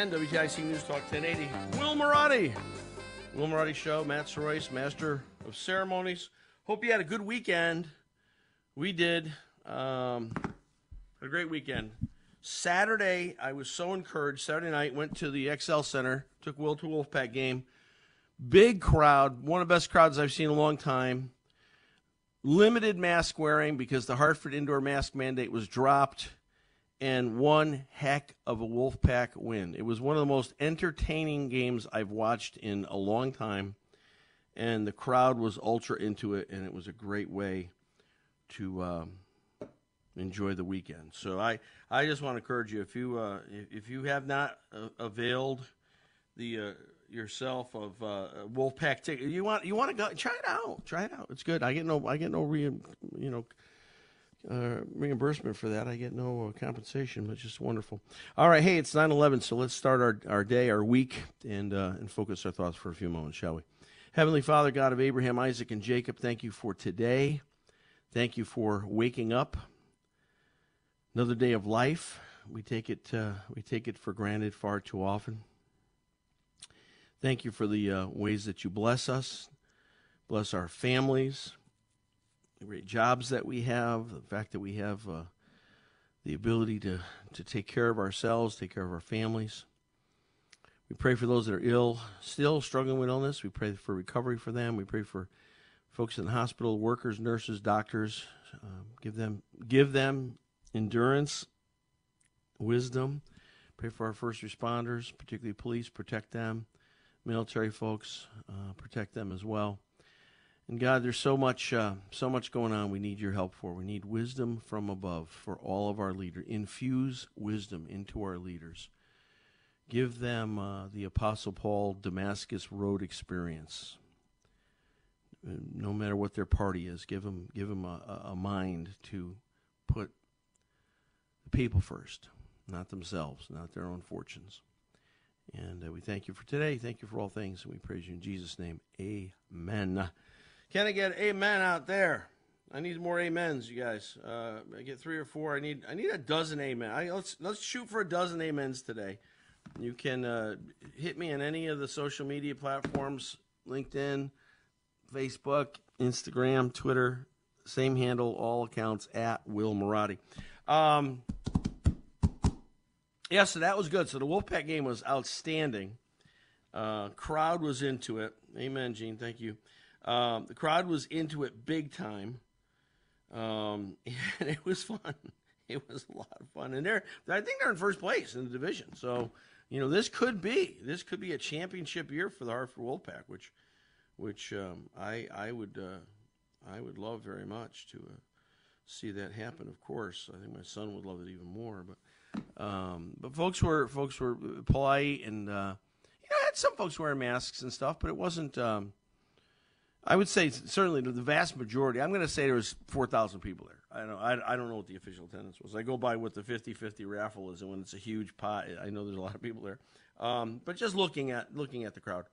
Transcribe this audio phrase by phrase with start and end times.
[0.00, 1.46] 910 WTIC News Talk 1080.
[1.78, 2.54] Will Marotti.
[3.34, 6.30] Will Marotti Show, Matt Soroyce, Master of Ceremonies.
[6.64, 7.86] Hope you had a good weekend.
[8.74, 9.30] We did.
[9.66, 10.32] Um,
[11.20, 11.90] a great weekend.
[12.40, 14.40] Saturday, I was so encouraged.
[14.40, 17.64] Saturday night, went to the XL Center, took Will to a Wolfpack game.
[18.48, 21.32] Big crowd, one of the best crowds I've seen in a long time
[22.42, 26.30] limited mask wearing because the Hartford indoor mask mandate was dropped,
[27.00, 29.74] and one heck of a Wolfpack win.
[29.74, 33.74] It was one of the most entertaining games I've watched in a long time,
[34.54, 37.70] and the crowd was ultra into it, and it was a great way
[38.50, 39.12] to um,
[40.16, 41.10] enjoy the weekend.
[41.12, 41.58] So I,
[41.90, 43.38] I just want to encourage you if you uh,
[43.70, 45.62] if, you have not uh, availed
[46.36, 46.72] the uh,
[47.08, 49.28] yourself of uh, Wolfpack ticket.
[49.28, 50.84] You want you want to go try it out.
[50.84, 51.28] Try it out.
[51.30, 51.62] It's good.
[51.62, 53.46] I get no I get no re, you know
[54.48, 55.88] uh, reimbursement for that.
[55.88, 58.00] I get no uh, compensation, but just wonderful.
[58.38, 61.92] All right, hey, it's 9-11, so let's start our, our day, our week, and uh,
[61.98, 63.62] and focus our thoughts for a few moments, shall we?
[64.12, 67.42] Heavenly Father, God of Abraham, Isaac, and Jacob, thank you for today.
[68.12, 69.56] Thank you for waking up.
[71.14, 72.20] Another day of life.
[72.50, 75.42] We take it uh, we take it for granted far too often.
[77.20, 79.50] Thank you for the uh, ways that you bless us,
[80.26, 81.52] bless our families,
[82.60, 85.22] the great jobs that we have, the fact that we have uh,
[86.24, 87.00] the ability to,
[87.32, 89.64] to take care of ourselves, take care of our families.
[90.90, 93.42] We pray for those that are ill, still struggling with illness.
[93.42, 94.76] We pray for recovery for them.
[94.76, 95.28] We pray for
[95.90, 98.26] folks in the hospital, workers, nurses, doctors.
[98.54, 100.36] Uh, give them give them
[100.74, 101.46] endurance,
[102.58, 103.22] wisdom.
[103.76, 105.88] Pray for our first responders, particularly police.
[105.88, 106.66] Protect them
[107.24, 109.78] military folks, uh, protect them as well.
[110.70, 112.92] And God, there's so much, uh, so much going on.
[112.92, 113.74] We need your help for.
[113.74, 116.44] We need wisdom from above for all of our leaders.
[116.46, 118.88] Infuse wisdom into our leaders.
[119.88, 123.96] Give them uh, the Apostle Paul Damascus Road experience.
[125.44, 129.34] Uh, No matter what their party is, give them, give them a, a mind to
[129.88, 130.12] put
[131.42, 132.28] the people first,
[132.68, 134.62] not themselves, not their own fortunes.
[135.52, 136.78] And uh, we thank you for today.
[136.78, 137.64] Thank you for all things.
[137.64, 138.80] And we praise you in Jesus' name.
[139.00, 140.08] Amen.
[140.70, 142.28] Can I get amen out there?
[142.72, 144.16] I need more amens, you guys.
[144.24, 145.56] Uh, I get three or four.
[145.56, 146.92] I need I need a dozen amen.
[146.92, 149.18] I, let's let's shoot for a dozen amens today.
[149.80, 150.54] You can uh,
[150.96, 153.36] hit me on any of the social media platforms:
[153.68, 154.30] LinkedIn,
[155.12, 157.26] Facebook, Instagram, Twitter.
[157.64, 160.18] Same handle, all accounts at Will Marotti.
[160.68, 161.22] Um,
[163.28, 164.08] yeah, so that was good.
[164.08, 165.98] So the Wolfpack game was outstanding.
[166.72, 168.34] Uh, crowd was into it.
[168.56, 169.16] Amen, Gene.
[169.16, 169.56] Thank you.
[170.04, 172.40] Um, the crowd was into it big time.
[173.32, 173.96] Um,
[174.40, 175.00] and it was fun.
[175.68, 176.74] It was a lot of fun.
[176.74, 178.96] And they're, I think they're in first place in the division.
[178.96, 179.30] So,
[179.68, 183.22] you know, this could be, this could be a championship year for the Hartford Wolfpack,
[183.28, 183.52] which,
[184.16, 185.98] which um, I, I would, uh,
[186.68, 188.18] I would love very much to uh,
[188.84, 189.68] see that happen.
[189.68, 191.86] Of course, I think my son would love it even more.
[191.86, 194.34] But, um, but folks were, folks were
[194.66, 198.16] polite, and uh, you know, I had some folks wearing masks and stuff, but it
[198.16, 198.58] wasn't.
[198.58, 198.92] Um,
[200.04, 202.00] I would say certainly the vast majority.
[202.00, 203.76] I'm going to say there was 4,000 people there.
[203.92, 205.74] I don't, I, I don't know what the official attendance was.
[205.74, 208.88] I go by what the 50-50 raffle is, and when it's a huge pot, I
[208.90, 209.78] know there's a lot of people there.
[210.18, 212.26] Um, but just looking at looking at the crowd,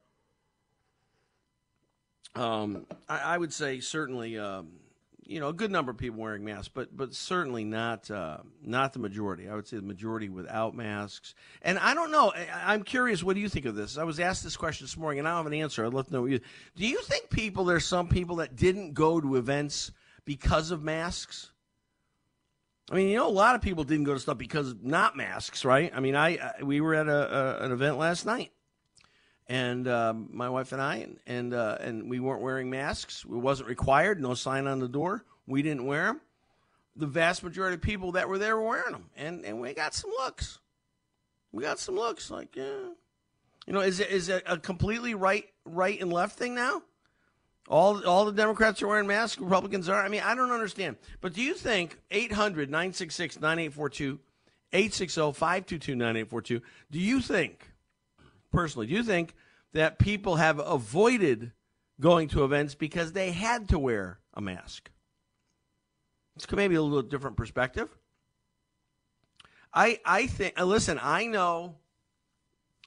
[2.36, 4.74] um, I, I, would say certainly, um,
[5.28, 8.94] you know, a good number of people wearing masks, but but certainly not uh, not
[8.94, 9.50] the majority.
[9.50, 11.36] I would say the majority without masks.
[11.62, 12.32] And I don't know.
[12.32, 13.24] I, am curious.
[13.24, 13.98] What do you think of this?
[13.98, 15.86] I was asked this question this morning, and I don't have an answer.
[15.86, 16.26] I'd love to know.
[16.26, 16.40] You,
[16.76, 17.66] do you think people?
[17.66, 19.92] There's some people that didn't go to events
[20.28, 21.52] because of masks?
[22.92, 25.66] I mean, you know, a lot of people didn't go to stuff because not masks,
[25.66, 25.92] right?
[25.94, 28.52] I mean, I, I we were at a, a, an event last night,
[29.50, 33.24] and um, my wife and I, and and, uh, and we weren't wearing masks.
[33.24, 34.22] It wasn't required.
[34.22, 35.24] No sign on the door.
[35.46, 36.22] We didn't wear them.
[36.96, 39.94] The vast majority of people that were there were wearing them, and and we got
[39.94, 40.60] some looks.
[41.52, 42.90] We got some looks like, yeah,
[43.66, 46.82] you know, is it is it a completely right right and left thing now?
[47.70, 50.02] All, all the Democrats are wearing masks, Republicans are.
[50.02, 50.96] I mean, I don't understand.
[51.20, 54.20] But do you think 800 966 9842,
[54.72, 56.62] 860 522 9842,
[56.92, 57.67] do you think,
[58.52, 59.36] personally, do you think
[59.74, 61.52] that people have avoided
[62.00, 64.92] going to events because they had to wear a mask?
[66.36, 67.90] It's maybe a little different perspective.
[69.74, 71.76] I, I think, listen, I know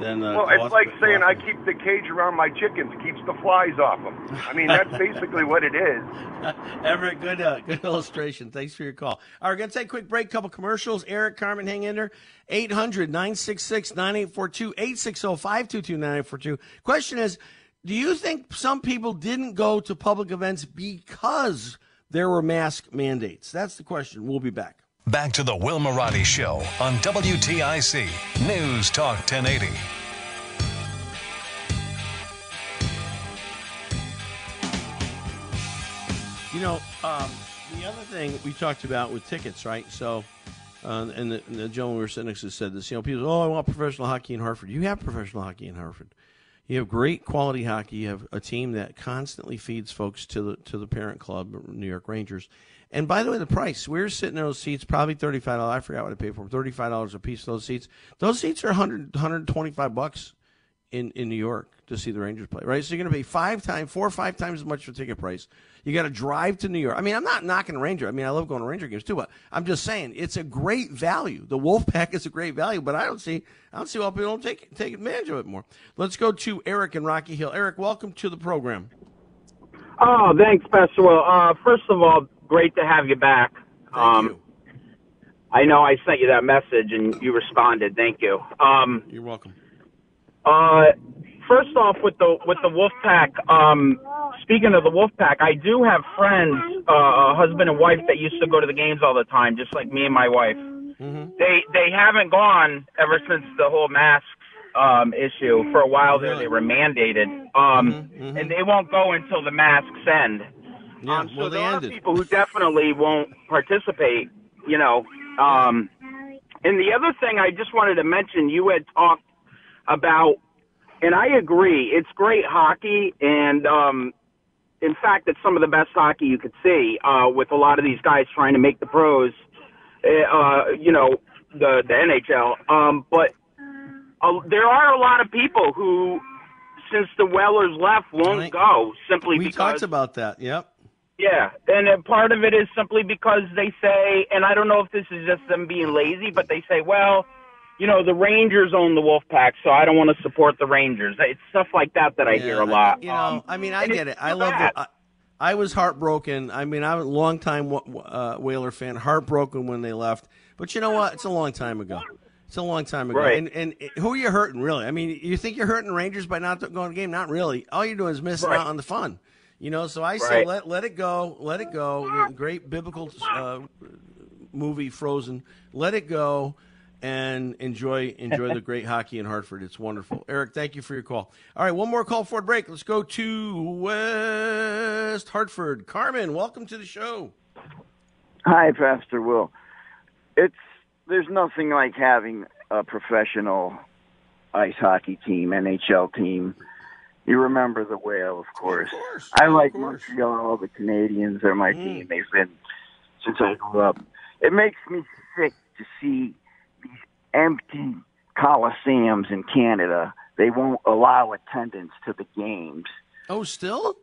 [0.00, 0.22] than.
[0.24, 3.34] Uh, Well, cloth- it's like saying I keep the cage around my chickens, keeps the
[3.42, 4.16] flies off them.
[4.48, 6.02] I mean, that's basically what it is.
[6.84, 8.50] Everett, good, uh, good illustration.
[8.50, 9.10] Thanks for your call.
[9.10, 11.04] All right, we're going to take a quick break, couple commercials.
[11.06, 12.10] Eric, Carmen, hang in there.
[12.48, 16.58] 800 966 9842 860 522 9842.
[16.82, 17.36] Question is
[17.84, 21.76] Do you think some people didn't go to public events because
[22.10, 23.52] there were mask mandates?
[23.52, 24.26] That's the question.
[24.26, 24.78] We'll be back.
[25.06, 28.08] Back to the Will Marotti Show on WTIC
[28.46, 29.66] News Talk 1080.
[36.54, 37.30] You know, um,
[37.78, 39.90] the other thing we talked about with tickets, right?
[39.90, 40.24] So,
[40.84, 42.90] uh, and, the, and the gentleman we were sitting next to said this.
[42.90, 44.68] You know, people, say, oh, I want professional hockey in Hartford.
[44.68, 46.14] You have professional hockey in Hartford.
[46.68, 47.96] You have great quality hockey.
[47.96, 51.86] You have a team that constantly feeds folks to the to the parent club, New
[51.86, 52.48] York Rangers.
[52.90, 55.76] And by the way, the price we're sitting in those seats probably thirty five dollars.
[55.76, 56.50] I forgot what I paid for them.
[56.50, 57.44] Thirty five dollars a piece.
[57.44, 57.88] Those seats.
[58.18, 60.34] Those seats are 100, 125 bucks
[60.90, 62.84] in, in New York to see the Rangers play, right?
[62.84, 65.18] So you're going to pay five times, four or five times as much for ticket
[65.18, 65.48] price.
[65.88, 66.98] You got to drive to New York.
[66.98, 68.08] I mean, I'm not knocking Ranger.
[68.08, 70.44] I mean, I love going to Ranger games too, but I'm just saying it's a
[70.44, 71.46] great value.
[71.46, 73.42] The Wolfpack is a great value, but I don't see,
[73.72, 75.64] I don't see why people don't take take advantage of it more.
[75.96, 77.52] Let's go to Eric in Rocky Hill.
[77.54, 78.90] Eric, welcome to the program.
[79.98, 81.08] Oh, thanks, Pastor.
[81.08, 83.54] Uh, first of all, great to have you back.
[83.84, 84.38] Thank um, you.
[85.50, 87.96] I know I sent you that message and you responded.
[87.96, 88.40] Thank you.
[88.60, 89.54] Um, You're welcome.
[90.44, 90.92] uh,
[91.48, 93.30] first off, with the with the Wolfpack.
[93.50, 93.98] Um,
[94.42, 96.54] speaking of the Wolfpack, I do have friends,
[96.88, 99.56] uh, a husband and wife that used to go to the games all the time,
[99.56, 100.56] just like me and my wife.
[100.56, 101.30] Mm-hmm.
[101.38, 104.24] They they haven't gone ever since the whole mask
[104.74, 105.64] um, issue.
[105.72, 108.40] For a while there, they were mandated, um, Mhm, mhm.
[108.40, 110.42] and they won't go until the masks end.
[111.02, 111.90] Yeah, Um, so well, there are ended.
[111.92, 114.28] people who definitely won't participate,
[114.66, 115.04] you know.
[115.38, 115.88] Um,
[116.64, 119.22] and the other thing I just wanted to mention, you had talked
[119.86, 120.34] about,
[121.02, 124.12] and I agree, it's great hockey, and um,
[124.80, 127.78] in fact, it's some of the best hockey you could see uh, with a lot
[127.78, 129.32] of these guys trying to make the pros,
[130.04, 131.16] uh, you know,
[131.52, 132.70] the the NHL.
[132.70, 133.30] Um, but
[134.22, 136.20] uh, there are a lot of people who,
[136.92, 140.40] since the Whalers left, won't go simply We because We talked about that.
[140.40, 140.68] Yep.
[141.18, 144.92] yeah, and part of it is simply because they say, and I don't know if
[144.92, 147.26] this is just them being lazy, but they say, well,
[147.78, 151.16] you know, the Rangers own the Wolfpack, so I don't want to support the Rangers.
[151.18, 153.02] It's stuff like that that I Yeah, hear a lot.
[153.02, 154.18] You know, Um, I mean, I get it.
[154.20, 154.72] I love the.
[154.78, 154.86] I,
[155.40, 156.50] I was heartbroken.
[156.50, 158.96] I mean, I'm a long time uh, Whaler fan.
[158.96, 161.12] Heartbroken when they left, but you know what?
[161.14, 162.02] It's a long time ago.
[162.48, 163.20] It's a long time ago.
[163.20, 163.38] Right.
[163.38, 164.84] And and who are you hurting really?
[164.86, 167.10] I mean, you think you're hurting the Rangers by not going to the game?
[167.10, 167.66] Not really.
[167.70, 168.58] All you're doing is missing Right.
[168.58, 169.20] out on the fun.
[169.60, 172.26] You know, so I say let let it go, let it go.
[172.34, 173.60] Great biblical uh,
[174.52, 175.42] movie, Frozen.
[175.72, 176.56] Let it go,
[177.02, 179.62] and enjoy enjoy the great hockey in Hartford.
[179.62, 180.24] It's wonderful.
[180.28, 181.32] Eric, thank you for your call.
[181.56, 182.68] All right, one more call for a break.
[182.68, 185.86] Let's go to West Hartford.
[185.86, 187.32] Carmen, welcome to the show.
[188.44, 189.52] Hi, Pastor Will.
[190.36, 190.54] It's
[191.06, 193.76] there's nothing like having a professional
[194.52, 196.54] ice hockey team, NHL team.
[197.26, 198.90] You remember the whale, of course.
[198.90, 200.02] course, I like course.
[200.08, 200.56] Montreal.
[200.56, 201.84] The Canadiens are my Mm.
[201.84, 202.06] team.
[202.08, 202.50] They've been
[203.24, 203.98] since I grew up.
[204.40, 205.02] It makes me
[205.36, 206.34] sick to see
[207.34, 207.94] empty
[208.36, 210.14] coliseums in Canada.
[210.36, 212.84] They won't allow attendance to the games.
[213.28, 213.96] Oh, still?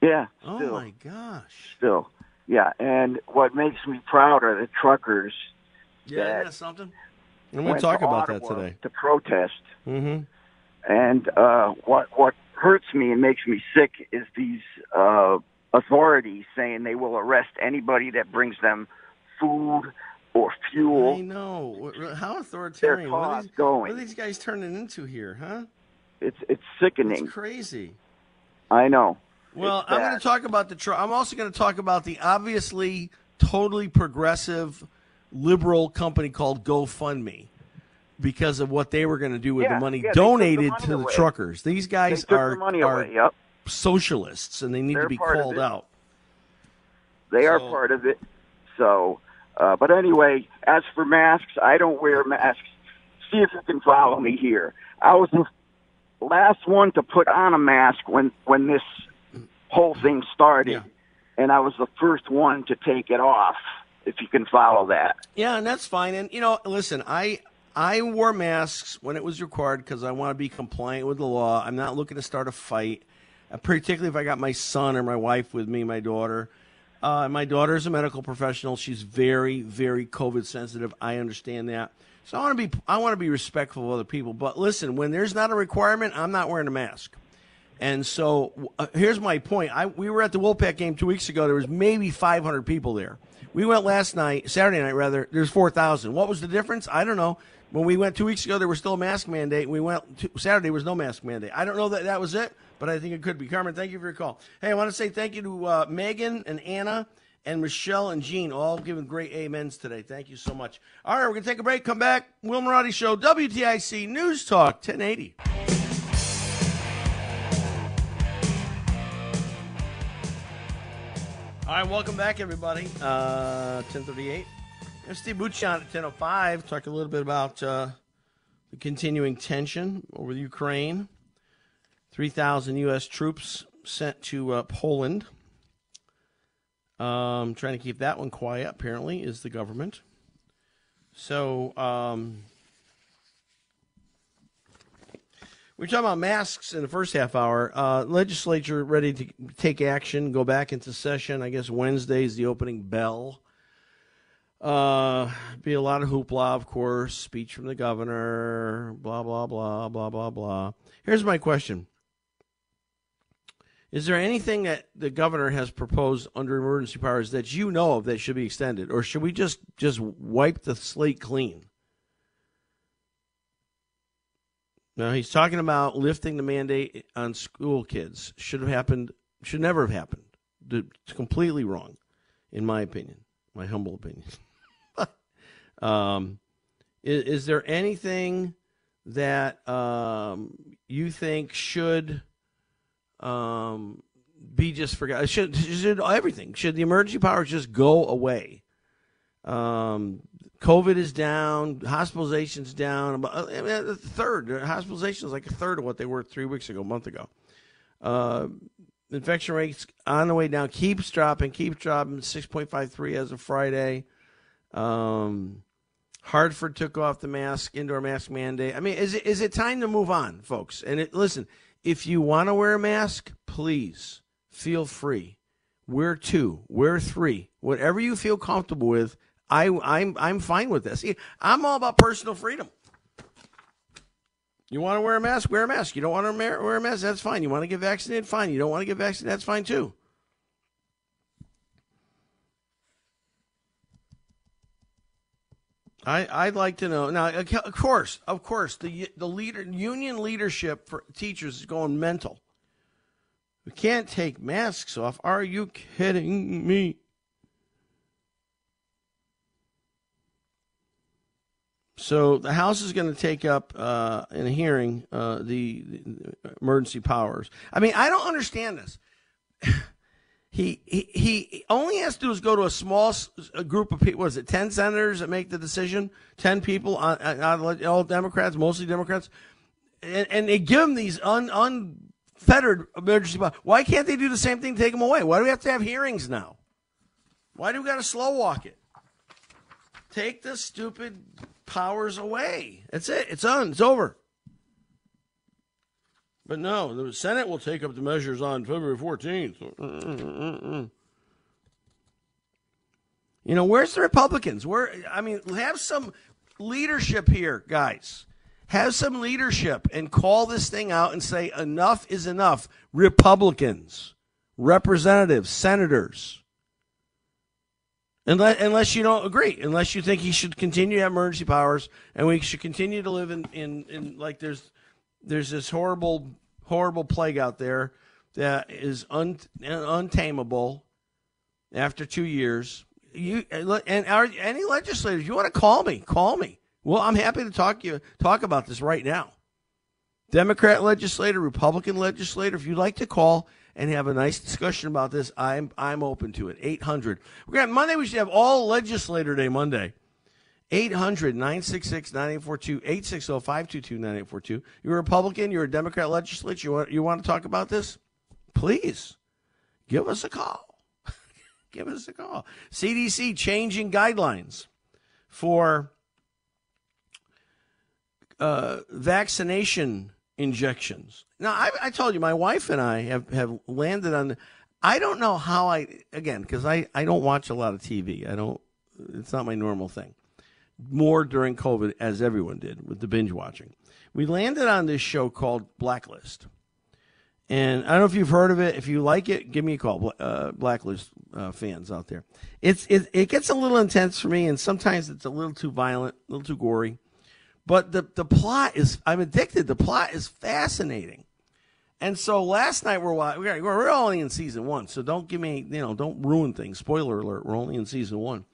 [0.00, 1.74] Yeah, Oh my gosh.
[1.76, 2.08] still.
[2.46, 5.32] Yeah, and what makes me proud are the truckers
[6.06, 6.90] Yeah, that something?
[7.52, 8.76] Going went talk about that today.
[8.82, 9.60] to protest.
[9.86, 10.22] Mm-hmm.
[10.92, 14.60] And uh, what what hurts me and makes me sick is these
[14.96, 15.38] uh,
[15.74, 18.88] authorities saying they will arrest anybody that brings them
[19.38, 19.92] food
[20.34, 21.14] or fuel.
[21.16, 21.92] I know.
[22.16, 23.10] How authoritarian?
[23.10, 23.80] What are, these, going.
[23.80, 25.64] what are these guys turning into here, huh?
[26.20, 27.26] It's it's It's sickening.
[27.26, 27.94] crazy.
[28.70, 29.16] I know.
[29.54, 30.76] Well, I'm going to talk about the.
[30.76, 34.86] Tr- I'm also going to talk about the obviously totally progressive
[35.32, 37.46] liberal company called GoFundMe
[38.20, 40.20] because of what they were going to do with Yeah, the money yeah, took the
[40.20, 41.12] donated money to the away.
[41.14, 41.62] truckers.
[41.62, 43.04] These guys are, the money are.
[43.04, 43.34] Yep,
[43.66, 45.86] socialists and they need They're to be called out.
[47.32, 48.18] they are part of it.
[48.76, 49.20] So,
[49.60, 52.62] uh, but anyway, as for masks, I don't wear masks.
[53.30, 54.74] See if you can follow me here.
[55.00, 55.44] I was the
[56.20, 58.82] last one to put on a mask when when this
[59.68, 60.82] whole thing started, Yeah.
[61.42, 63.56] and I was the first one to take it off.
[64.06, 65.14] If you can follow that.
[65.36, 66.14] Yeah, and that's fine.
[66.14, 67.40] And you know, listen, I
[67.76, 71.26] I wore masks when it was required because I want to be compliant with the
[71.26, 71.62] law.
[71.64, 73.02] I'm not looking to start a fight,
[73.52, 76.48] uh, particularly if I got my son or my wife with me, my daughter.
[77.02, 78.76] Uh, my daughter is a medical professional.
[78.76, 80.94] She's very, very COVID sensitive.
[81.00, 81.92] I understand that.
[82.24, 84.34] So I want to be I want to be respectful of other people.
[84.34, 87.16] But listen, when there's not a requirement, I'm not wearing a mask.
[87.80, 89.74] And so uh, here's my point.
[89.74, 91.46] I, we were at the Wolfpack game two weeks ago.
[91.46, 93.18] There was maybe 500 people there.
[93.54, 95.28] We went last night, Saturday night rather.
[95.32, 96.12] There's 4,000.
[96.12, 96.86] What was the difference?
[96.92, 97.38] I don't know.
[97.72, 99.68] When we went two weeks ago, there was still a mask mandate.
[99.68, 101.52] We went to, Saturday was no mask mandate.
[101.54, 103.46] I don't know that that was it, but I think it could be.
[103.46, 104.40] Carmen, thank you for your call.
[104.60, 107.06] Hey, I want to say thank you to uh, Megan and Anna
[107.46, 110.02] and Michelle and Jean, all giving great amens today.
[110.02, 110.80] Thank you so much.
[111.04, 111.84] All right, we're gonna take a break.
[111.84, 112.28] Come back.
[112.42, 115.36] Will Marotti Show, WTIC News Talk, 1080.
[121.68, 122.86] All right, welcome back, everybody.
[123.00, 124.44] Uh, 1038.
[125.10, 126.68] I'm Steve Buccion at 1005.
[126.68, 127.88] Talk a little bit about uh,
[128.70, 131.08] the continuing tension over Ukraine.
[132.12, 133.08] 3,000 U.S.
[133.08, 135.26] troops sent to uh, Poland.
[137.00, 140.02] Um, trying to keep that one quiet, apparently, is the government.
[141.12, 142.44] So, um,
[145.76, 147.72] we were talking about masks in the first half hour.
[147.74, 151.42] Uh, legislature ready to take action, go back into session.
[151.42, 153.40] I guess Wednesday is the opening bell.
[154.60, 155.30] Uh,
[155.62, 157.14] be a lot of hoopla, of course.
[157.14, 158.94] Speech from the governor.
[158.98, 160.72] Blah blah blah blah blah blah.
[161.02, 161.86] Here's my question:
[163.90, 168.04] Is there anything that the governor has proposed under emergency powers that you know of
[168.04, 171.64] that should be extended, or should we just just wipe the slate clean?
[174.94, 178.34] Now he's talking about lifting the mandate on school kids.
[178.36, 179.12] Should have happened.
[179.42, 180.24] Should never have happened.
[180.70, 181.96] It's completely wrong,
[182.52, 184.24] in my opinion, my humble opinion.
[185.80, 186.38] um,
[187.02, 188.54] is, is there anything
[189.06, 190.56] that um,
[190.88, 192.22] you think should
[193.20, 194.02] um,
[194.54, 195.26] be just forgotten?
[195.26, 196.54] Should, should everything?
[196.54, 198.62] Should the emergency powers just go away?
[199.44, 200.20] Um,
[200.60, 203.14] COVID is down, hospitalizations down.
[203.14, 204.48] About I mean, a third.
[204.48, 207.28] Hospitalizations like a third of what they were three weeks ago, a month ago.
[208.02, 208.48] Uh,
[209.10, 212.20] infection rates on the way down, keeps dropping, keeps dropping.
[212.20, 214.04] Six point five three as of Friday.
[214.74, 215.62] Um,
[216.22, 218.76] Hartford took off the mask, indoor mask mandate.
[218.76, 220.82] I mean, is it is it time to move on, folks?
[220.82, 221.46] And it, listen,
[221.82, 225.38] if you want to wear a mask, please feel free.
[225.86, 229.16] Wear two, wear three, whatever you feel comfortable with.
[229.48, 231.04] I, I'm I'm fine with this.
[231.40, 232.68] I'm all about personal freedom.
[234.70, 235.96] You want to wear a mask, wear a mask.
[235.96, 237.42] You don't want to wear a mask, that's fine.
[237.42, 238.50] You want to get vaccinated, fine.
[238.50, 239.92] You don't want to get vaccinated, that's fine too.
[246.06, 247.28] I, I'd like to know now.
[247.28, 252.40] Of course, of course, the the leader union leadership for teachers is going mental.
[253.66, 255.20] We can't take masks off.
[255.22, 256.96] Are you kidding me?
[261.98, 266.34] So the House is going to take up uh, in a hearing uh, the, the
[266.62, 267.50] emergency powers.
[267.70, 268.98] I mean, I don't understand this.
[270.52, 273.14] He, he he only has to do is go to a small
[273.68, 274.20] group of people.
[274.20, 276.10] Was it ten senators that make the decision?
[276.36, 279.30] Ten people, uh, uh, on, on, all Democrats, mostly Democrats,
[280.02, 283.52] and, and they give them these un, unfettered emergency powers.
[283.62, 284.74] Why can't they do the same thing?
[284.74, 285.22] Take them away.
[285.22, 286.56] Why do we have to have hearings now?
[287.54, 288.76] Why do we got to slow walk it?
[290.10, 291.22] Take the stupid
[291.64, 292.82] powers away.
[292.90, 293.28] That's it.
[293.30, 293.70] It's on.
[293.70, 294.16] It's over.
[296.50, 300.90] But no, the Senate will take up the measures on February 14th.
[303.44, 304.66] You know, where's the Republicans?
[304.66, 306.12] Where I mean, have some
[306.58, 308.26] leadership here, guys.
[308.66, 312.66] Have some leadership and call this thing out and say enough is enough.
[312.92, 314.16] Republicans,
[314.56, 316.42] representatives, senators.
[318.26, 321.88] Unless, unless you don't agree, unless you think he should continue to have emergency powers
[322.16, 324.72] and we should continue to live in, in, in like there's
[325.22, 326.26] there's this horrible
[326.70, 327.92] horrible plague out there
[328.34, 330.84] that is un, untamable
[331.74, 332.86] after two years.
[333.12, 335.98] You and our, any legislators, you want to call me?
[335.98, 336.60] Call me.
[336.84, 339.32] Well, I'm happy to talk you talk about this right now.
[340.30, 345.10] Democrat legislator, Republican legislator, if you'd like to call and have a nice discussion about
[345.10, 346.58] this, I'm I'm open to it.
[346.60, 347.18] 800.
[347.48, 349.92] We're going to Monday we should have all legislator day Monday.
[350.72, 354.62] 800 966 9842 860 522 9842.
[354.82, 357.98] You're a Republican, you're a Democrat legislator, you want, you want to talk about this?
[358.54, 359.16] Please
[359.88, 360.78] give us a call.
[361.72, 362.46] give us a call.
[362.70, 364.66] CDC changing guidelines
[365.26, 365.92] for
[368.38, 371.24] uh, vaccination injections.
[371.38, 374.36] Now, I, I, told you, my wife and I have, have landed on.
[374.82, 378.30] I don't know how I again because I, I don't watch a lot of TV.
[378.30, 378.60] I don't.
[379.14, 380.14] It's not my normal thing.
[380.88, 383.74] More during COVID, as everyone did with the binge watching.
[384.14, 386.46] We landed on this show called Blacklist,
[387.48, 388.76] and I don't know if you've heard of it.
[388.76, 392.24] If you like it, give me a call, uh, Blacklist uh, fans out there.
[392.62, 395.70] It's it, it gets a little intense for me, and sometimes it's a little too
[395.70, 396.98] violent, a little too gory.
[397.66, 399.66] But the, the plot is, I'm addicted.
[399.66, 401.24] The plot is fascinating.
[402.00, 405.66] And so last night we're we're we're only in season one, so don't give me
[405.70, 406.78] you know don't ruin things.
[406.78, 408.46] Spoiler alert: we're only in season one.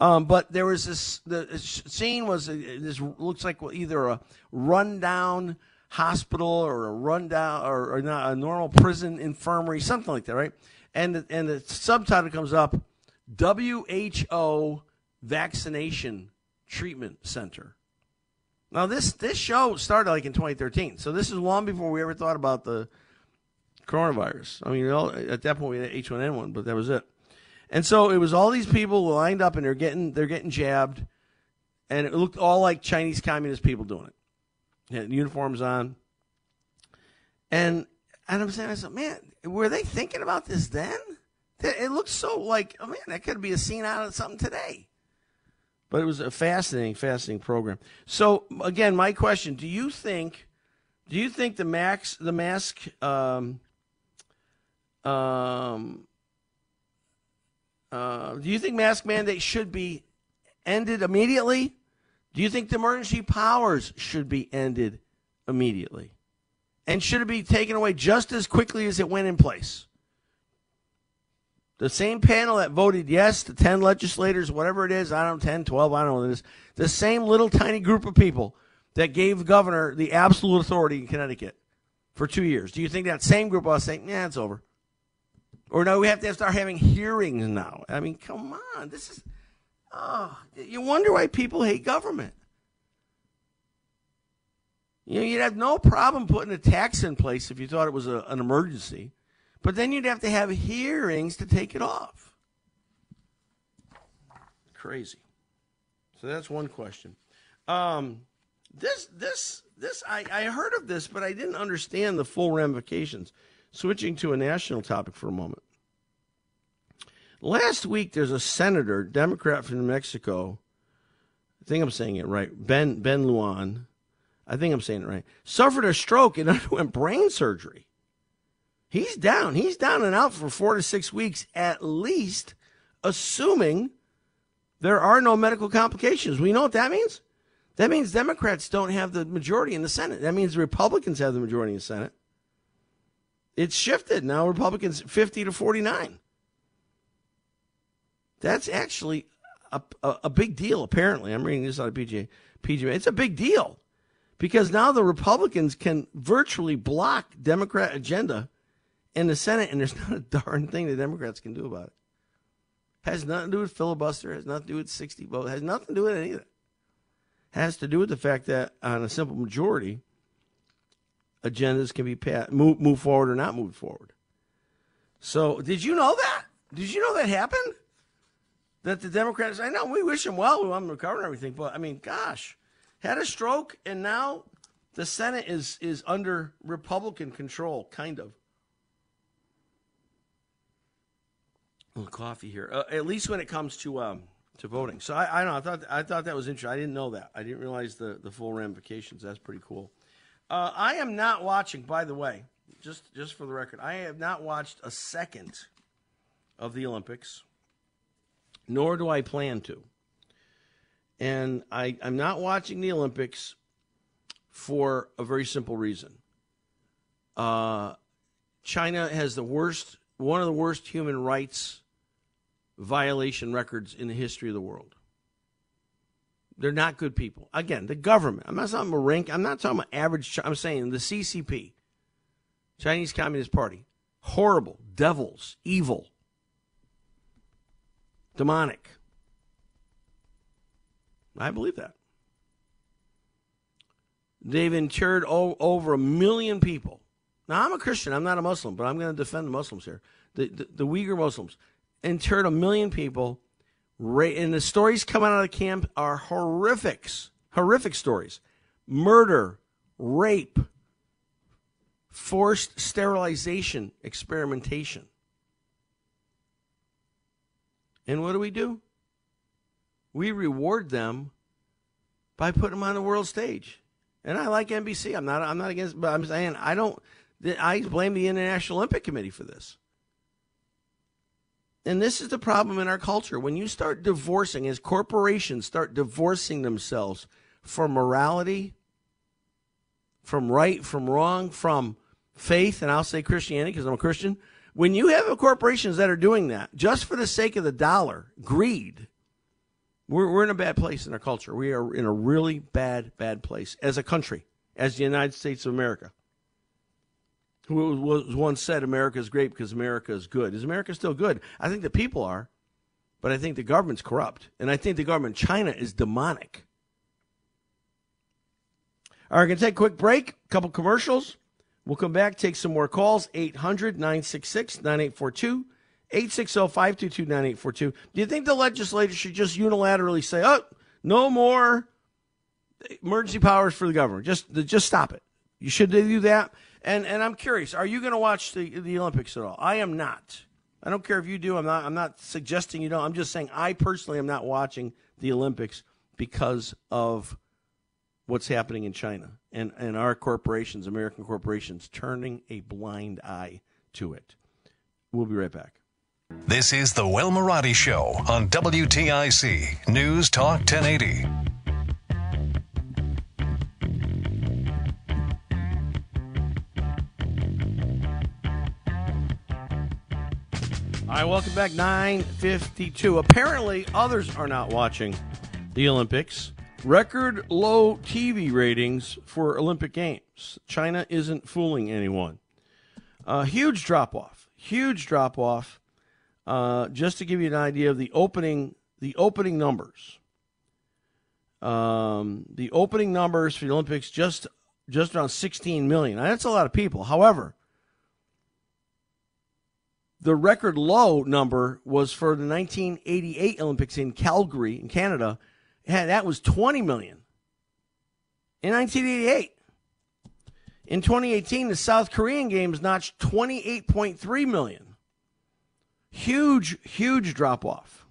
[0.00, 5.56] Um, but there was this the scene was uh, this looks like either a rundown
[5.90, 10.52] hospital or a rundown or, or not a normal prison infirmary, something like that, right?
[10.94, 12.74] And the, and the subtitle comes up:
[13.38, 14.82] WHO
[15.22, 16.30] vaccination
[16.66, 17.76] treatment center.
[18.72, 22.14] Now this this show started like in 2013, so this is long before we ever
[22.14, 22.88] thought about the
[23.86, 24.62] coronavirus.
[24.64, 27.04] I mean, you know, at that point we had H1N1, but that was it.
[27.70, 31.06] And so it was all these people lined up and they're getting they're getting jabbed,
[31.88, 34.10] and it looked all like Chinese communist people doing
[34.90, 35.08] it.
[35.08, 35.94] Uniforms on,
[37.50, 37.86] and
[38.28, 40.98] and I'm saying, I said, man, were they thinking about this then?
[41.62, 44.88] It looks so like, oh man, that could be a scene out of something today.
[45.90, 47.78] But it was a fascinating, fascinating program.
[48.06, 50.48] So again, my question: Do you think,
[51.08, 53.60] do you think the max, the mask, um,
[55.04, 56.06] um,
[57.92, 60.04] uh, do you think mask mandate should be
[60.64, 61.74] ended immediately?
[62.34, 65.00] Do you think the emergency powers should be ended
[65.48, 66.12] immediately?
[66.86, 69.86] And should it be taken away just as quickly as it went in place?
[71.80, 75.50] the same panel that voted yes, the 10 legislators, whatever it is, I don't know,
[75.50, 76.42] 10, 12, I don't know what it is,
[76.74, 78.54] the same little tiny group of people
[78.94, 81.56] that gave the governor the absolute authority in Connecticut
[82.12, 82.70] for two years.
[82.70, 84.62] Do you think that same group was saying, yeah, it's over?
[85.70, 87.84] Or no, we have to start having hearings now.
[87.88, 88.88] I mean, come on.
[88.88, 89.22] This is,
[89.92, 92.34] oh, you wonder why people hate government.
[95.06, 97.92] You know, you'd have no problem putting a tax in place if you thought it
[97.92, 99.12] was a, an emergency.
[99.62, 102.32] But then you'd have to have hearings to take it off.
[104.74, 105.18] Crazy.
[106.20, 107.16] So that's one question.
[107.68, 108.22] Um,
[108.72, 113.32] this, this, this, I, I heard of this, but I didn't understand the full ramifications.
[113.72, 115.62] Switching to a national topic for a moment.
[117.40, 120.58] Last week, there's a senator, Democrat from New Mexico.
[121.62, 122.50] I think I'm saying it right.
[122.54, 123.86] Ben Ben Luján.
[124.46, 125.24] I think I'm saying it right.
[125.44, 127.86] Suffered a stroke and underwent brain surgery.
[128.88, 129.54] He's down.
[129.54, 132.54] He's down and out for four to six weeks at least,
[133.04, 133.90] assuming
[134.80, 136.40] there are no medical complications.
[136.40, 137.20] We know what that means?
[137.76, 140.20] That means Democrats don't have the majority in the Senate.
[140.20, 142.12] That means Republicans have the majority in the Senate.
[143.60, 144.24] It's shifted.
[144.24, 146.18] Now Republicans 50 to 49.
[148.40, 149.26] That's actually
[149.70, 151.34] a, a, a big deal, apparently.
[151.34, 152.28] I'm reading this on a PGA.
[152.62, 152.86] PGA.
[152.86, 153.78] It's a big deal
[154.38, 158.48] because now the Republicans can virtually block Democrat agenda
[159.14, 161.92] in the Senate, and there's not a darn thing the Democrats can do about it.
[163.02, 164.32] Has nothing to do with filibuster.
[164.32, 165.50] Has nothing to do with 60 votes.
[165.50, 166.46] Has nothing to do with anything.
[167.50, 170.00] Has to do with the fact that on a simple majority,
[171.42, 174.12] agendas can be passed, move, move forward or not move forward.
[175.20, 176.44] So, did you know that?
[176.72, 177.74] Did you know that happened?
[178.82, 181.26] That the Democrats, I know we wish him well, we want him to recover and
[181.26, 182.56] everything, but I mean, gosh,
[183.00, 184.44] had a stroke, and now
[184.94, 188.32] the Senate is is under Republican control, kind of.
[192.10, 192.70] Coffee here.
[192.72, 194.22] Uh, at least when it comes to um,
[194.56, 195.00] to voting.
[195.00, 195.54] So I, I know.
[195.54, 196.70] I thought I thought that was interesting.
[196.70, 197.30] I didn't know that.
[197.34, 199.20] I didn't realize the the full ramifications.
[199.20, 199.90] That's pretty cool.
[200.50, 201.82] Uh, I am not watching.
[201.82, 202.42] By the way,
[202.80, 205.54] just just for the record, I have not watched a second
[206.58, 207.44] of the Olympics,
[208.66, 209.82] nor do I plan to.
[211.20, 213.54] And I, I'm not watching the Olympics
[214.48, 216.18] for a very simple reason.
[217.36, 217.94] Uh,
[218.64, 221.82] China has the worst, one of the worst human rights
[222.76, 224.96] violation records in the history of the world.
[226.60, 227.48] They're not good people.
[227.54, 228.46] Again, the government.
[228.46, 229.32] I'm not talking about rank.
[229.32, 230.38] I'm not talking about average.
[230.44, 231.72] I'm saying the CCP,
[232.78, 233.86] Chinese Communist Party,
[234.20, 236.08] horrible, devils, evil,
[238.36, 238.90] demonic.
[241.38, 241.94] I believe that.
[244.42, 247.00] They've interred o- over a million people.
[247.48, 248.12] Now, I'm a Christian.
[248.12, 250.02] I'm not a Muslim, but I'm going to defend the Muslims here.
[250.34, 251.56] The, the, the Uyghur Muslims
[252.04, 253.40] interred a million people.
[254.00, 257.30] And the stories coming out of the camp are horrifics.
[257.50, 258.40] Horrific stories.
[258.86, 259.58] Murder,
[259.98, 260.58] rape,
[262.08, 265.06] forced sterilization, experimentation.
[268.06, 268.80] And what do we do?
[270.12, 271.30] We reward them
[272.36, 273.80] by putting them on the world stage.
[274.24, 275.16] And I like NBC.
[275.16, 275.42] I'm not.
[275.42, 276.00] I'm not against.
[276.00, 277.00] But I'm saying I don't.
[277.58, 279.76] I blame the International Olympic Committee for this.
[281.84, 283.40] And this is the problem in our culture.
[283.40, 287.26] When you start divorcing, as corporations start divorcing themselves
[287.62, 288.74] from morality,
[290.22, 291.96] from right, from wrong, from
[292.34, 294.36] faith, and I'll say Christianity because I'm a Christian.
[294.74, 298.32] When you have corporations that are doing that just for the sake of the dollar,
[298.42, 299.08] greed,
[300.08, 301.54] we're, we're in a bad place in our culture.
[301.54, 304.44] We are in a really bad, bad place as a country,
[304.76, 306.12] as the United States of America.
[307.70, 310.54] Who was once said America is great because America is good.
[310.54, 311.40] Is America still good?
[311.60, 312.50] I think the people are,
[313.20, 314.48] but I think the government's corrupt.
[314.58, 316.64] And I think the government China is demonic.
[319.30, 321.36] All right, going to take a quick break, a couple commercials.
[321.86, 325.64] We'll come back, take some more calls, 800 966 9842.
[326.12, 327.78] 860-522-9842.
[327.78, 330.64] Do you think the legislature should just unilaterally say, "Oh,
[331.04, 331.88] no more
[333.00, 334.26] emergency powers for the government.
[334.26, 335.22] Just just stop it."
[335.60, 336.52] You should do that.
[336.82, 339.56] And and I'm curious, are you going to watch the the Olympics at all?
[339.58, 340.42] I am not.
[340.82, 341.56] I don't care if you do.
[341.56, 343.04] I'm not I'm not suggesting you don't.
[343.04, 345.82] I'm just saying I personally am not watching the Olympics
[346.16, 347.36] because of
[348.26, 353.60] what's happening in China and and our corporations, American corporations turning a blind eye
[353.94, 354.34] to it.
[355.12, 355.80] We'll be right back.
[356.46, 361.49] This is the Will Marotti Show on WTIC News Talk 1080.
[371.24, 371.72] Right, welcome back.
[371.74, 373.18] 952.
[373.18, 375.14] Apparently, others are not watching
[375.74, 376.52] the Olympics.
[376.82, 380.58] Record low TV ratings for Olympic Games.
[380.66, 382.38] China isn't fooling anyone.
[383.26, 384.48] A huge drop off.
[384.56, 385.78] Huge drop off
[386.46, 390.18] uh, just to give you an idea of the opening the opening numbers.
[391.60, 394.46] Um, the opening numbers for the Olympics just
[394.88, 396.16] just around 16 million.
[396.16, 397.04] Now, that's a lot of people.
[397.04, 397.54] However,
[400.20, 405.38] the record low number was for the 1988 Olympics in Calgary, in Canada.
[405.86, 407.18] And that was 20 million
[408.62, 409.52] in 1988.
[410.86, 414.96] In 2018, the South Korean Games notched 28.3 million.
[416.10, 418.04] Huge, huge drop off.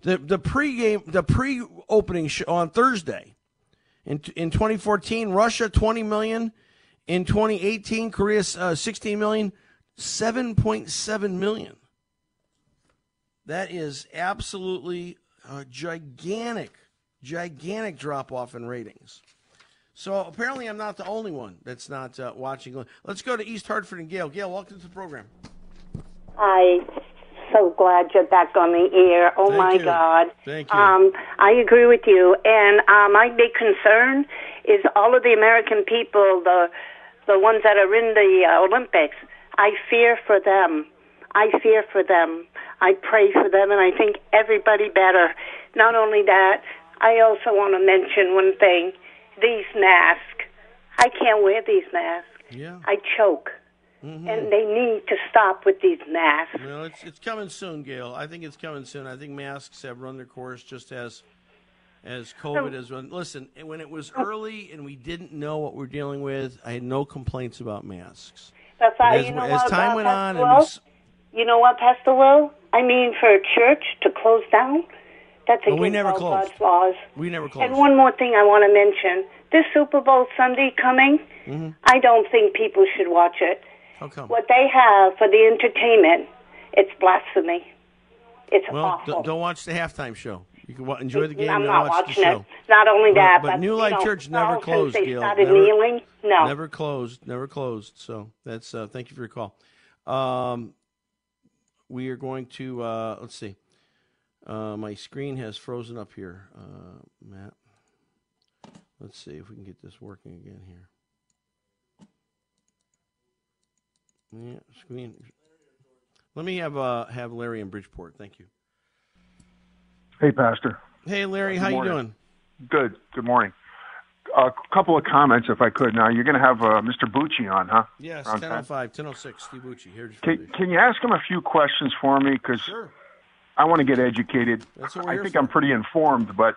[0.00, 3.34] The the pregame, the pre-opening show on Thursday,
[4.04, 6.52] in in 2014, Russia 20 million.
[7.06, 9.52] In 2018, Korea uh, 16 million.
[9.98, 11.76] 7.7 million.
[13.46, 16.72] That is absolutely a gigantic,
[17.22, 19.22] gigantic drop off in ratings.
[19.92, 22.84] So apparently, I'm not the only one that's not uh, watching.
[23.04, 24.28] Let's go to East Hartford and Gail.
[24.28, 25.26] Gail, welcome to the program.
[26.36, 26.80] I
[27.52, 29.32] so glad you're back on the air.
[29.36, 29.84] Oh Thank my you.
[29.84, 30.26] God.
[30.44, 30.78] Thank you.
[30.78, 32.36] Um, I agree with you.
[32.44, 34.26] And uh, my big concern
[34.64, 36.68] is all of the American people, the
[37.26, 39.16] the ones that are in the uh, Olympics.
[39.56, 40.86] I fear for them.
[41.34, 42.46] I fear for them.
[42.80, 45.34] I pray for them, and I think everybody better.
[45.74, 46.62] Not only that,
[47.00, 48.92] I also want to mention one thing:
[49.40, 50.44] these masks.
[50.98, 52.28] I can't wear these masks.
[52.50, 52.78] Yeah.
[52.86, 53.50] I choke,
[54.04, 54.28] Mm-hmm.
[54.28, 56.56] and they need to stop with these masks.
[56.62, 58.12] Well, it's it's coming soon, Gail.
[58.14, 59.06] I think it's coming soon.
[59.06, 61.22] I think masks have run their course just as
[62.04, 63.08] as COVID has run.
[63.10, 66.82] Listen, when it was early and we didn't know what we're dealing with, I had
[66.82, 68.52] no complaints about masks.
[68.80, 70.68] That's But as, you know as what, time uh, went Pastor on, Will?
[71.32, 72.50] we, You know what, Pastor Will?
[72.72, 74.84] I mean, for a church to close down,
[75.46, 76.48] that's against we never all closed.
[76.50, 76.94] God's laws.
[77.16, 77.68] We never closed.
[77.70, 81.70] And one more thing I want to mention: this Super Bowl Sunday coming, Mm-hmm.
[81.84, 83.60] I don't think people should watch it.
[84.00, 84.28] How come?
[84.30, 86.26] What they have for the entertainment,
[86.72, 87.62] it's blasphemy.
[88.50, 89.22] It's Well, awful.
[89.22, 90.46] don't watch the halftime show.
[90.66, 92.38] You can enjoy the game I'm and not watch watching the show.
[92.40, 92.46] it.
[92.70, 95.20] Not only that, but but, New you Life Church never closed, they Gail.
[95.20, 96.46] started Never- kneeling, no.
[96.46, 97.26] Never closed.
[97.26, 97.94] Never closed.
[97.98, 99.58] So that's uh, thank you for your call.
[100.06, 100.72] Um,
[101.88, 103.56] we are going to uh, let's see.
[104.46, 107.54] Uh, my screen has frozen up here, uh, Matt.
[109.00, 110.88] Let's see if we can get this working again here.
[114.32, 115.14] Yeah, screen.
[116.34, 118.16] Let me have uh, have Larry in Bridgeport.
[118.18, 118.46] Thank you.
[120.20, 120.78] Hey, Pastor.
[121.06, 122.14] Hey, Larry, Good how you doing?
[122.68, 122.96] Good.
[123.14, 123.52] Good morning.
[124.36, 125.94] A couple of comments, if I could.
[125.94, 127.04] Now, you're going to have uh, Mr.
[127.10, 127.84] Bucci on, huh?
[128.00, 129.92] Yes, Around 1005, 1006, Steve Bucci.
[129.94, 132.32] Here Can, can you ask him a few questions for me?
[132.32, 132.90] Because Sure.
[133.56, 134.66] I want to get educated.
[134.76, 135.38] That's what we're I think for.
[135.38, 136.56] I'm pretty informed, but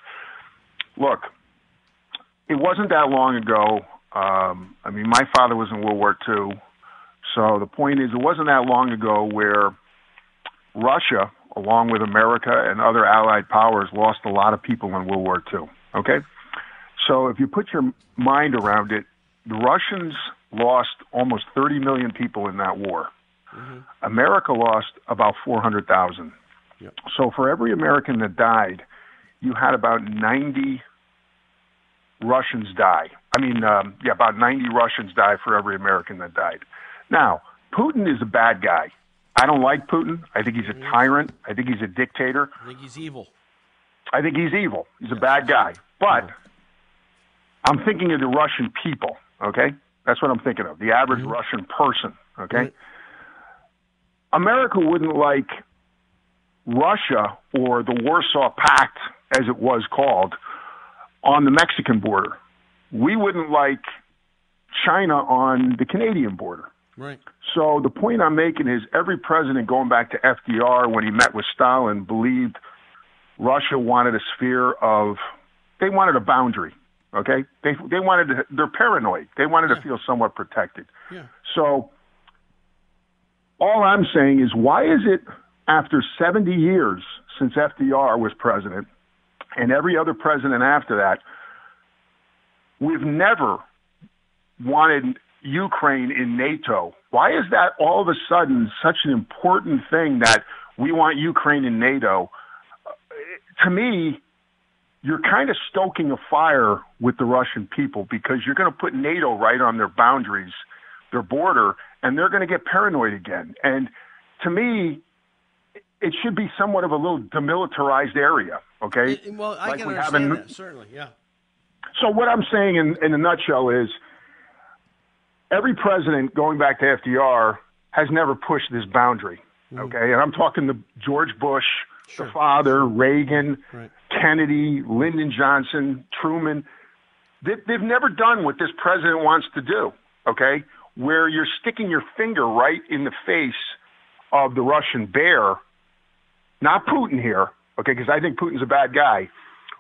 [0.96, 1.20] look,
[2.50, 3.86] it wasn't that long ago.
[4.14, 6.60] Um, I mean, my father was in World War II.
[7.36, 9.76] So the point is, it wasn't that long ago where
[10.78, 15.24] Russia, along with America and other allied powers, lost a lot of people in World
[15.24, 15.68] War II.
[15.96, 16.20] Okay?
[17.08, 19.06] So if you put your mind around it,
[19.46, 20.14] the Russians
[20.52, 23.10] lost almost 30 million people in that war.
[24.04, 26.32] America lost about 400,000.
[27.18, 28.84] So for every American that died,
[29.42, 30.82] you had about 90
[32.24, 33.08] Russians die.
[33.36, 36.60] I mean, um, yeah, about 90 Russians die for every American that died.
[37.10, 37.42] Now,
[37.74, 38.92] Putin is a bad guy.
[39.38, 40.24] I don't like Putin.
[40.34, 40.92] I think he's a mm.
[40.92, 41.32] tyrant.
[41.48, 42.50] I think he's a dictator.
[42.62, 43.28] I think he's evil.
[44.12, 44.88] I think he's evil.
[45.00, 45.74] He's a bad guy.
[46.00, 46.30] But
[47.64, 49.74] I'm thinking of the Russian people, okay?
[50.06, 50.80] That's what I'm thinking of.
[50.80, 51.32] The average mm-hmm.
[51.32, 52.72] Russian person, okay?
[52.72, 54.42] Mm-hmm.
[54.42, 55.50] America wouldn't like
[56.66, 58.98] Russia or the Warsaw Pact,
[59.34, 60.34] as it was called,
[61.24, 62.38] on the Mexican border.
[62.92, 63.84] We wouldn't like
[64.86, 66.72] China on the Canadian border.
[66.98, 67.20] Right.
[67.54, 71.34] So the point I'm making is every president going back to FDR when he met
[71.34, 72.58] with Stalin believed
[73.40, 75.18] Russia wanted a sphere of
[75.80, 76.74] they wanted a boundary.
[77.14, 77.46] Okay?
[77.64, 79.28] They they wanted to, they're paranoid.
[79.38, 80.86] They wanted to feel somewhat protected.
[81.12, 81.28] Yeah.
[81.56, 81.90] So
[83.60, 85.22] all I'm saying is why is it
[85.68, 87.02] after 70 years
[87.40, 88.88] since FDR was president
[89.56, 91.20] and every other president after that
[92.80, 93.58] we've never
[94.64, 96.94] wanted Ukraine in NATO.
[97.10, 100.44] Why is that all of a sudden such an important thing that
[100.78, 102.30] we want Ukraine in NATO?
[102.86, 102.92] Uh,
[103.64, 104.20] To me,
[105.04, 108.94] you're kind of stoking a fire with the Russian people because you're going to put
[108.94, 110.54] NATO right on their boundaries,
[111.12, 113.56] their border, and they're going to get paranoid again.
[113.64, 113.90] And
[114.44, 115.00] to me,
[116.02, 119.20] it should be somewhat of a little demilitarized area, okay?
[119.32, 121.08] Well, I Like can we have understand in- that, certainly, yeah.
[122.02, 123.90] so what I'm saying in, in a nutshell is
[125.52, 127.58] every president going back to FDR
[127.92, 129.42] has never pushed this boundary.
[129.74, 129.80] Mm.
[129.86, 131.66] Okay, and I'm talking to George Bush,
[132.18, 133.92] the father, Reagan, Right.
[134.10, 136.66] Kennedy, Lyndon Johnson, Truman.
[137.44, 139.94] They, they've never done what this president wants to do.
[140.28, 140.64] Okay,
[140.96, 143.54] where you're sticking your finger right in the face
[144.32, 145.56] of the Russian bear,
[146.62, 147.50] not Putin here.
[147.80, 149.30] Okay, because I think Putin's a bad guy.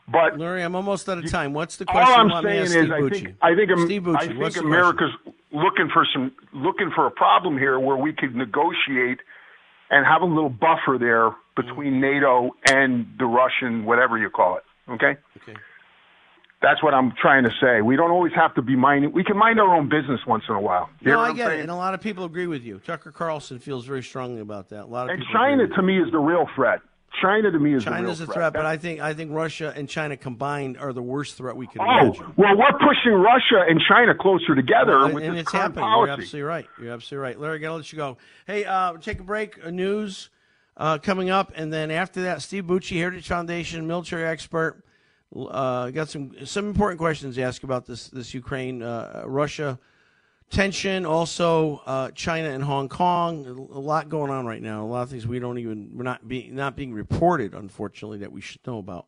[0.09, 1.53] But Larry, I'm almost out of time.
[1.53, 2.19] What's the all question?
[2.19, 3.09] I'm want me to saying is, Steve I Bucci?
[3.09, 5.11] think I think, Bucci, I think America's
[5.51, 9.19] looking for some looking for a problem here where we could negotiate
[9.89, 12.01] and have a little buffer there between mm-hmm.
[12.01, 14.63] NATO and the Russian, whatever you call it.
[14.91, 15.17] Okay.
[15.41, 15.59] Okay.
[16.61, 17.81] That's what I'm trying to say.
[17.81, 19.11] We don't always have to be minding.
[19.11, 20.89] We can mind our own business once in a while.
[21.01, 22.79] You No, I I'm get it, and a lot of people agree with you.
[22.79, 24.85] Tucker Carlson feels very strongly about that.
[24.85, 26.79] A lot of And China, to me, is the real threat.
[27.21, 27.83] China, to me, is.
[27.83, 31.01] China's a real threat, but I think I think Russia and China combined are the
[31.01, 32.33] worst threat we could Oh, imagine.
[32.37, 35.83] well, we're pushing Russia and China closer together Well, with and it's happening.
[35.83, 36.07] policy.
[36.09, 36.65] You're absolutely right.
[36.81, 37.39] You're absolutely right.
[37.39, 38.17] Larry, gotta let you go.
[38.45, 39.63] Hey, uh, take a break.
[39.65, 40.29] Uh, news
[40.77, 44.83] uh, coming up, and then after that, Steve Bucci, Heritage Foundation military expert,
[45.35, 49.79] uh, got some some important questions to ask about this this Ukraine uh, Russia
[50.49, 51.05] tension.
[51.05, 53.45] Also, uh, China and Hong Kong.
[53.45, 54.83] A lot going on right now.
[54.83, 58.31] A lot of things we don't even we're not being not being reported, unfortunately, that
[58.31, 59.07] we should know about.